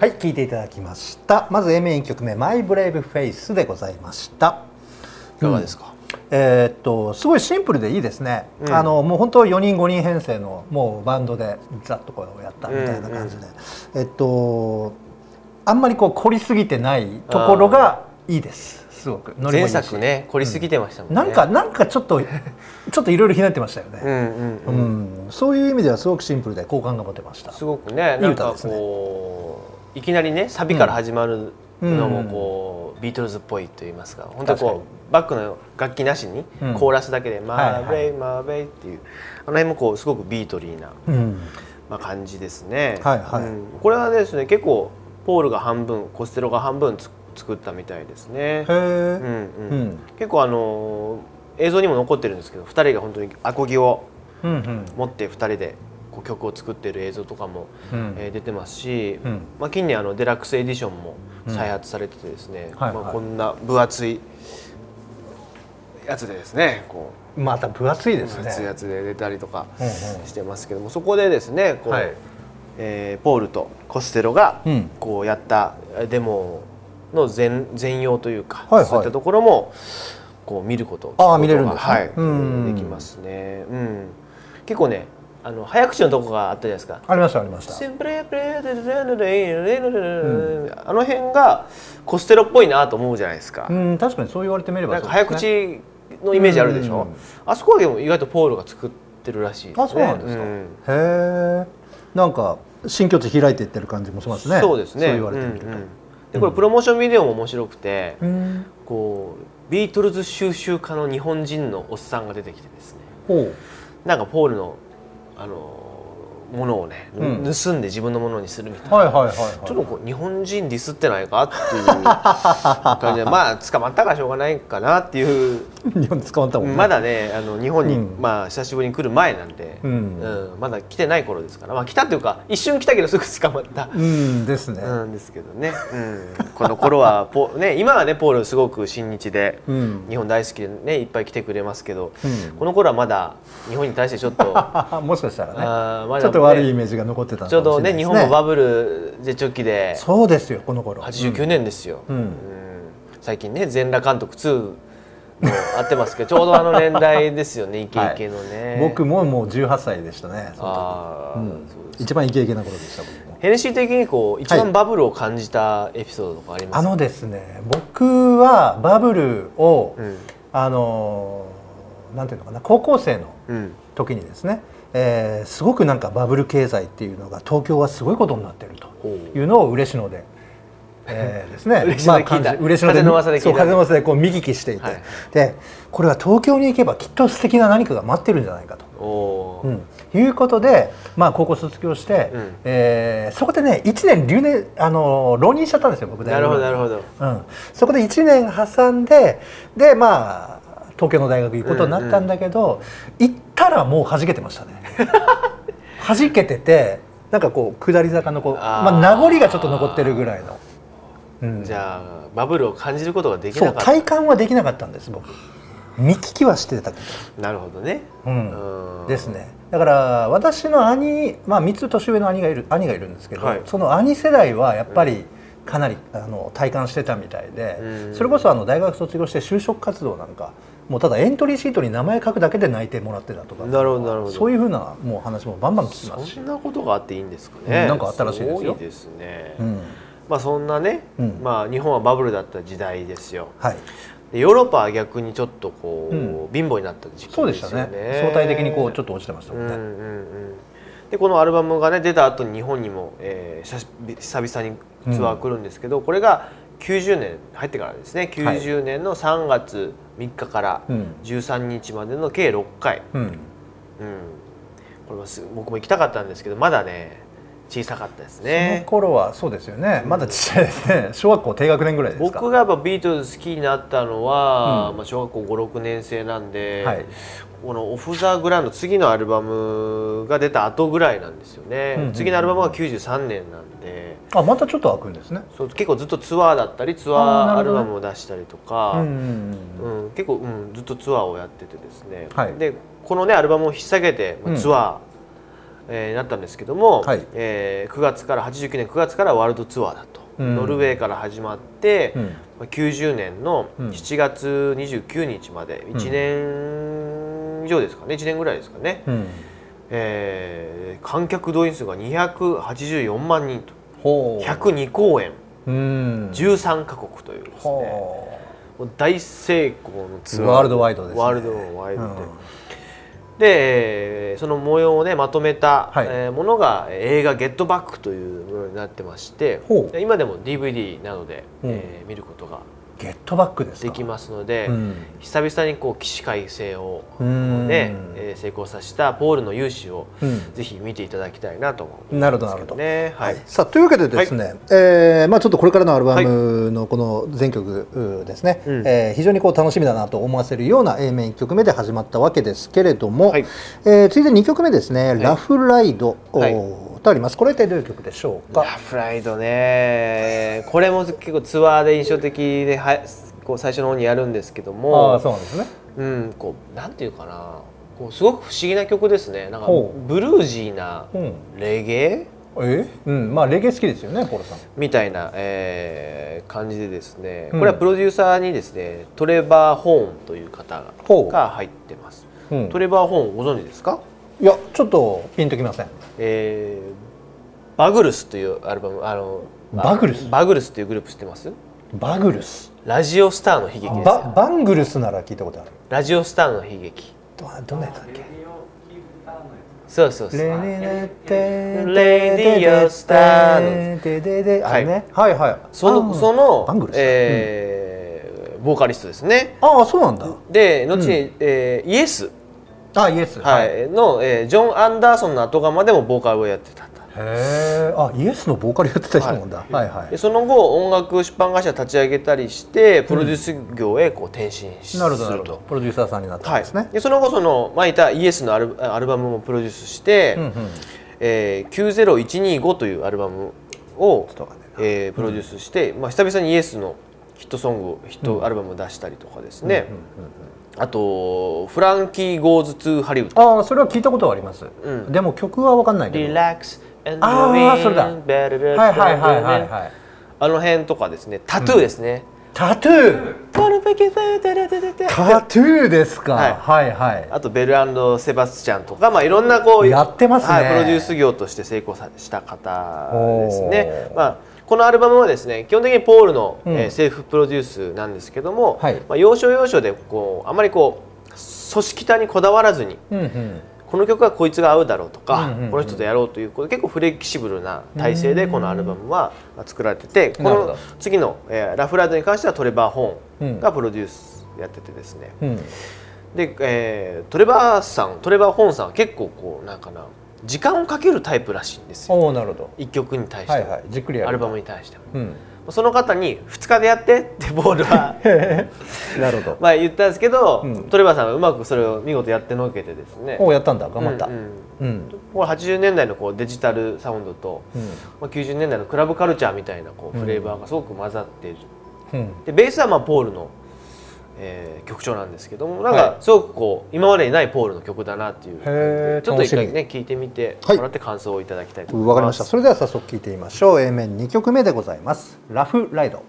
[0.00, 1.48] はい聴いていただきました。
[1.50, 4.62] まず A 面1曲目「マイ・ブレイブ・フェイス」でございました。
[5.38, 5.92] いかがですか、
[6.30, 8.72] えーっとすごいシンプルでいいですね、うん。
[8.72, 13.46] あのもう本当4人5人編成のもうバンドでざっとこうやったみたいな感じで、
[13.96, 14.92] えっと
[15.64, 18.86] あんまりこう凝りすぎてないところがいいです。
[18.92, 19.34] すごく。
[19.40, 22.20] ノリもい前作ね凝りすぎてましたもんね、なんかなんかちょっと
[22.92, 24.70] ちょっといろいろひねってましたよね、うんうんうう
[25.24, 27.50] ん、んそういう意味ではすごくシンプルで好感が持てました。
[27.50, 28.72] すごくねいい歌ですね。
[28.72, 31.52] こういきなりねサビから始まる
[31.82, 34.28] のもこう、ビートルズっぽいと言いますか。
[34.32, 36.74] 本当こうバックの楽器なしに、うん。
[36.74, 37.84] コーラスだけで「はいマはい。
[37.84, 39.00] ーベイマーベイ」っていう
[39.46, 41.38] あの辺もこうすごくビートリーな、うん。
[41.90, 43.42] まあ、感じですね、はいはい。
[43.42, 43.62] うん。
[43.82, 44.90] これはですね結構
[45.26, 48.38] ポールが半分コステロが半分つ作ったみたいですね。
[48.40, 48.64] へ。
[48.68, 49.68] うんえうん。
[49.70, 49.98] うん。
[50.16, 51.18] 結構あのー
[51.60, 54.04] 映像にも残ってるんですけど2人が本当にアコギを
[54.44, 55.74] 持って2人で
[56.18, 58.14] こう曲を作ってる映像とかも、うん。
[58.18, 59.40] えー出てますし、うん。
[59.58, 63.04] まあ、近年あのデラックスエディションも再発されててですね、はいはい。
[63.04, 64.20] まあ、こんな分厚い
[66.06, 68.42] やつでですねこまた分厚いうですね。
[68.42, 69.92] 分厚いやつで出たりとかうんうん。
[70.26, 72.12] してますけどもそこでですねこう、はい。
[72.78, 74.90] えーポールとコステロがうん。
[75.00, 75.74] こうやった
[76.10, 76.62] デモ
[77.14, 78.86] の全全容というか、はいはい。
[78.86, 79.72] そういったところも
[80.46, 81.92] こう見ることあ見れるんですね。
[81.92, 82.74] はい、うん。
[82.74, 84.06] できますね、うん、
[84.66, 85.06] 結構ね
[85.44, 87.00] あの早口のとこがあったじゃないですか。
[87.06, 87.74] ありましたありました。
[87.74, 87.78] あ
[90.92, 91.66] の辺が
[92.04, 93.66] コステロっぽいなと思うじゃないですか。
[93.70, 95.80] うん確かにそう言われてみれば、ね、早口
[96.24, 97.14] のイメージあるでしょ、うん、
[97.46, 98.90] あそこはでも意外とポールが作っ
[99.22, 101.66] てるらしい、ね、あそうなんですか、うん、へえ
[102.14, 104.60] なんか新境地開いていってる感じもしますね。
[104.60, 105.06] そうですね。
[105.06, 105.80] そう言われてみると、うんうん、
[106.32, 109.36] でこれプロモーションビデオも面白くて、うん、こ
[109.68, 113.00] うビートルズ収集家の日本人のおっさんが出てきてですね。
[113.28, 113.54] ほう。
[114.04, 114.76] なんかポールの
[115.40, 115.87] あの
[116.52, 117.44] ものをね、うん。
[117.44, 119.36] 盗んで自分のものにするみたいうな、はいはいはいはい。
[119.36, 125.62] ちょっとこう日本人ディスってないかっていう感じで まあ捕まったからしょうがないかなっていう。
[125.94, 126.74] 日本で捕まったもんね。
[126.74, 128.16] まだねあの日本に、うん。
[128.20, 129.90] まあ久しぶりに来る前なんで、うん。
[129.90, 131.74] うんまだ来てない頃ですから。
[131.74, 133.88] まあ来たっていうか一瞬来たけどすぐ捕まった。
[133.94, 134.82] うんですね。
[134.82, 140.06] うんですけどね、うん、この頃はポ、 ね、今はねポールすごく親日で、うん。
[140.08, 142.56] 日本大好きでねいっぱい来てくれますけど、うん。
[142.58, 143.34] この頃はまだ
[143.68, 144.54] 日本に対してちょっと
[145.02, 145.58] もしかしたらね。
[145.60, 149.94] あーまだと悪いイメージが残ってたのちょうどね日本もバブル絶頂期で。
[149.96, 151.02] そうですよこの頃。
[151.02, 152.32] 89年ですよ、うん。
[153.20, 154.74] 最近ね全裸監督2も
[155.78, 160.52] あってますけど ちょうどあの年代ですよねイケイケのね、僕ももう18歳でしたね
[161.98, 163.36] 一番イケイケな頃でした僕も。
[163.40, 170.16] ヘネシー的にこう一はい番バブルを感じたエピソードとかありますあのですね僕はバブルを、うん。
[170.52, 173.72] あのーなんていうのかな高校生のうん。
[173.94, 174.60] 時にですね、
[174.94, 180.24] えーすごくなんかバブル経済っていうのが東京はすごいことになってるというのを嬉野で、
[181.06, 181.82] えー ですね。
[181.84, 182.50] 嬉野で聞いた。
[182.50, 185.02] 感じ嬉野で風の噂でそう風の噂でこう見聞きしていて、はい。
[185.32, 185.54] で
[185.90, 189.62] これは東京に行けばきっと素敵な何かが待ってるんじゃないかと。
[189.64, 189.68] う。
[189.68, 189.82] ん、
[190.14, 192.54] いうことで、まあ、高校卒業して、うん。
[192.64, 199.40] えーそこでね1年留年あの浪人しちゃったんですよ僕なるほどなるほど、どうん、そこで1年挟んで
[199.76, 200.57] でまあ
[200.98, 202.82] 東京の大学行くことになったんだけど、
[203.18, 204.82] 行ったらもう弾けてましたね。
[206.06, 207.00] 弾けてて
[207.30, 210.58] なんかこう下り坂のこうまあ、名残がちょっと残ってるぐらいの、
[211.42, 213.84] うん、じゃあバブルを感じることができなかった。
[213.84, 215.28] 体感はできなかったんです僕。
[215.98, 216.98] 見聞きはしてたけ
[217.36, 217.42] ど。
[217.42, 218.02] なるほどね。
[218.24, 219.02] うん。
[219.02, 219.06] うん。
[219.08, 219.48] ですね。
[219.70, 223.62] だから私の兄まあ3つ年上の兄がいる兄がいるんですけど、はい。
[223.66, 225.24] その兄世代はやっぱり
[225.68, 228.14] かなり、あの体感してたみたいで、うん。
[228.14, 230.52] それこそあの大学卒業して就職活動なんか
[230.88, 234.32] もうただエントリーシートに名前書くだけで内定もらってたとかなるほどなるほど。
[234.32, 238.74] そういうふうなもう話もバンバン聞きますしそん、なことがあっていいんですかね、うんなんかあったらしいですよ。
[238.74, 239.80] ですね、うん。
[240.30, 241.40] まあそんなね、うん。
[241.42, 243.48] まあ日本はバブルだった時代ですよ。
[243.58, 243.76] はい、
[244.32, 246.48] でヨーロッパは逆にちょっとこう、うん。
[246.50, 248.20] 貧乏になった時期そうでですよしたねね。
[248.22, 250.54] 相対的にこうちょっと落ちてましたもんね、うんうんうん
[251.10, 254.76] でこのアルバムがね出た後に日本にも、えー、久々に
[255.14, 256.50] ツアー来るんですけど、これが
[256.80, 258.30] 90年入ってからですね。
[258.32, 261.14] 90年の3月3日からうん。
[261.24, 263.22] 13日までの計6回、うん。
[263.22, 263.30] うん、
[265.08, 267.22] これはす僕も行きたかったんですけどまだね
[267.68, 270.02] 小さかったですそのね頃はそうですよね。
[270.06, 271.08] まだちっちゃいですね。
[271.12, 272.40] 小学校低学年ぐらいですか？
[272.40, 274.96] 僕がやっぱビートルズ好きになったのは、うん。
[274.98, 277.06] まあ、小学校56年生なんで、はい
[277.62, 284.16] この「オフ・ザ・グラウンド」次のアルバムが出た後ぐらいなんですよね、うんうん次のアルバムが93年なんで。
[284.34, 285.42] あまたちょっと開くんですね。
[285.56, 289.06] そう結構ずっとツアーだったりツアーアルバムを出したりとか、うんうん
[289.82, 290.10] うんうん。
[290.10, 292.54] 結構、うん、ずっとツアーをやっててですね、はい。
[292.54, 292.74] で
[293.04, 294.56] このねアルバムを引っ提げて、まあうん。
[294.58, 294.96] ツアー
[295.88, 297.26] えーなったんですけども、はい。
[297.32, 300.56] えー9月から89年9月からワールドツアーだと、うん。
[300.56, 302.22] ノルウェーから始まって、うん。
[302.24, 303.88] まあ90年のうん。
[303.88, 306.67] 7月29日まで1年
[307.68, 309.26] 以上ですかね1年ぐらいですかね、うん。
[309.90, 313.72] えー観客動員数が284万人と。
[314.02, 314.44] ほう。
[314.44, 315.30] 102公演。
[315.66, 316.30] うん。
[316.32, 318.88] 13カ国というですね。
[318.96, 320.48] 大成功のツアー。
[320.48, 321.20] ワールドワイドですね。
[321.20, 322.16] ワールドワイうドで、うん。
[323.38, 323.46] で
[324.32, 326.06] えーその模様をねまとめた、はい。
[326.08, 329.60] えーものがえー映画「ゲットバック」というものになってまして
[330.00, 331.70] 今でも DVD などで、うん。
[331.70, 332.60] えー見ることが
[332.98, 333.88] ゲットバックですか？
[333.88, 334.94] できますので、うん。
[335.20, 337.68] 久々にこう起死回生を、うん。
[337.68, 340.54] ねえー成功させたポールの勇姿を、うん。
[340.54, 342.74] ぜひ見ていただきたいなと思うんですけなるほどなるほど。
[342.76, 347.88] ねはい、さあというわけでですね、えーまあ、ちょっとこれからのアルバムのこの全曲
[348.22, 348.82] うですね、うん。
[348.86, 353.44] えー非常にこう楽しみだなと思わせるような A 面1曲目で始まったわけですけれども、はい。
[353.84, 356.52] えー続いて2曲目ですね「ラフライド」はい。
[356.52, 357.36] とあります。
[357.36, 360.64] これってどういう曲でしょうラかフライドね。
[360.70, 362.98] これも結構ツアーで印象的では
[363.44, 365.14] こう最初の方にやるんですけどあも。
[365.14, 365.66] あそうなんですね。
[365.96, 367.60] うん、こうなんていうかな。
[367.98, 369.50] こうすごく不思議な曲ですね。
[369.50, 369.66] なんか
[370.06, 371.32] ブルージーなうん。
[371.58, 372.26] レゲエ？
[372.60, 372.86] え？
[373.06, 373.34] うん。
[373.34, 374.58] まあレゲエ好きですよねポールさん。
[374.76, 377.50] みたいな、えー感じでですね。
[377.52, 377.58] うん。
[377.58, 380.82] これはプロデューサーにですねトレバー・ホーンという方
[381.30, 382.26] が入ってます。
[382.50, 382.68] うん。
[382.70, 383.98] トレバー・ホーンご存知ですか、
[384.40, 385.86] いやちょっとピンときません。
[386.18, 387.08] えー
[387.76, 389.42] バグルスというアルバムあの
[389.72, 391.52] バグルスバグルスというグループ知ってます？
[391.94, 395.70] バグルスラジオスターの悲劇ですバよバングルスなら聞いたことある。
[395.88, 397.14] ラジオスターの悲劇。
[397.36, 398.24] どどんなやつだっけ？
[399.86, 400.40] そうそうそう。
[400.40, 400.46] レ
[401.24, 404.00] ディオスターの。
[404.02, 404.86] ででであはい。
[404.86, 405.58] はいはい。
[405.70, 409.56] そのそのバングルスえーボーカリストですね。
[409.60, 410.28] ああそうなんだ。
[410.50, 412.28] で後に、えーイエス、
[413.04, 413.40] あイエス。
[413.40, 413.88] はい。
[413.88, 416.98] の、えージョン・アンダーソンの後釜でもボーカルをやってたと。
[417.20, 419.66] へえあイエスのボーカルやってた人なんだ。
[419.70, 419.88] はい。
[419.88, 424.52] はいでその後音楽出版会社立ち上げたりしてプロデュース業へこう転身
[424.82, 425.44] しなるほどなすると。
[425.44, 425.56] るほど。
[425.68, 430.52] プロデューサーさんになったんはいですね、でその後そのまあいたイエスのアルアルバムもプロデュースして、うんうん
[431.20, 433.52] えー90125というアルバム
[433.98, 434.28] を
[434.78, 436.94] えープロデュースして、まあ、久々にイエスの
[437.36, 439.86] ヒットソングヒットアルバムを出したりとかですね、
[440.78, 443.56] あとフランキー・ゴーズ・トゥ・ハリウッド。
[443.58, 445.12] ああそれは聞いたことはあります、うん。
[445.12, 446.26] でも曲は分かんないけど。
[446.26, 446.80] リラックス
[447.20, 448.04] あーそれだ。
[448.04, 448.14] はい
[448.92, 449.92] はいはいはいはい。
[450.40, 451.40] あの辺とかですね。
[451.46, 452.22] タトゥーですね、
[452.54, 453.34] タトゥー。
[453.52, 456.52] タトゥーですか、はい。
[456.54, 457.28] はい、はい。
[457.30, 457.74] あとベル
[458.18, 460.54] セバスチャンとか、まあ、いろんなこうやってますね。
[460.54, 463.10] はい、プロデュース業として成功さした方
[463.46, 464.12] ですね。
[464.14, 464.36] まあ、
[464.68, 466.74] このアルバムはですね基本的にポールの、うん。
[466.74, 468.96] えーセルフプロデュースなんですけども、はい。
[469.08, 471.38] まあ、要所要所でこうあまりこう組
[471.82, 473.60] 織体にこだわらずにうんうん。
[473.90, 475.70] この曲はこいつが合うだろうとか、うんうんうん。
[475.70, 479.32] この人とやろうというこれ結構フレキシブルな体制でこのアルバムは
[479.64, 480.76] 作られててこのなるほど。
[481.00, 483.56] 次の、えーラフライドに関してはトレバー・ホーうん。
[483.56, 485.56] ンがプロデュースやっててですね、うん。
[486.36, 490.04] で、えートレバーさんトレバー・ホーンさんは結構こうなんかな
[490.44, 492.14] 時間をかけるタイプらしいんですよ。
[492.14, 492.70] おおなるほど。
[492.78, 493.84] 一曲に対しても、はいはい。
[493.90, 494.28] じっくりやる。
[494.28, 495.04] アルバムに対しても。
[495.14, 495.36] うん。
[495.70, 498.16] その方に2日でやってってボールは
[499.20, 499.56] なるほど。
[499.60, 500.84] まあ言ったんですけど、うん。
[500.84, 503.36] トレバーさんはうまくそれを見事やってのけてですね。
[503.38, 503.88] おおやったんだ。
[503.88, 504.26] 頑張った。
[504.26, 505.02] うんうんうん。
[505.34, 507.82] これ80年代のこうデジタルサウンドと、うん。
[507.82, 507.88] ま
[508.22, 511.56] あ、90年代のクラブカルチャーみたいなこうフレーバーがすごく混ざっている、
[512.12, 512.44] うん。
[512.44, 513.48] でベースはまあポールの、
[514.38, 516.02] えー曲調なんですけどもなんはい。
[516.14, 522.08] かすごくこう今までにないポールの曲だなっていうちょっと一回楽ね聞いてみてはいもらって感想をいただきたいと思います。
[522.08, 522.44] わかりました。
[522.44, 523.80] それでは早速聞いてみましょう。
[523.80, 525.38] A 面2曲目でございます。
[525.50, 526.22] ラフライド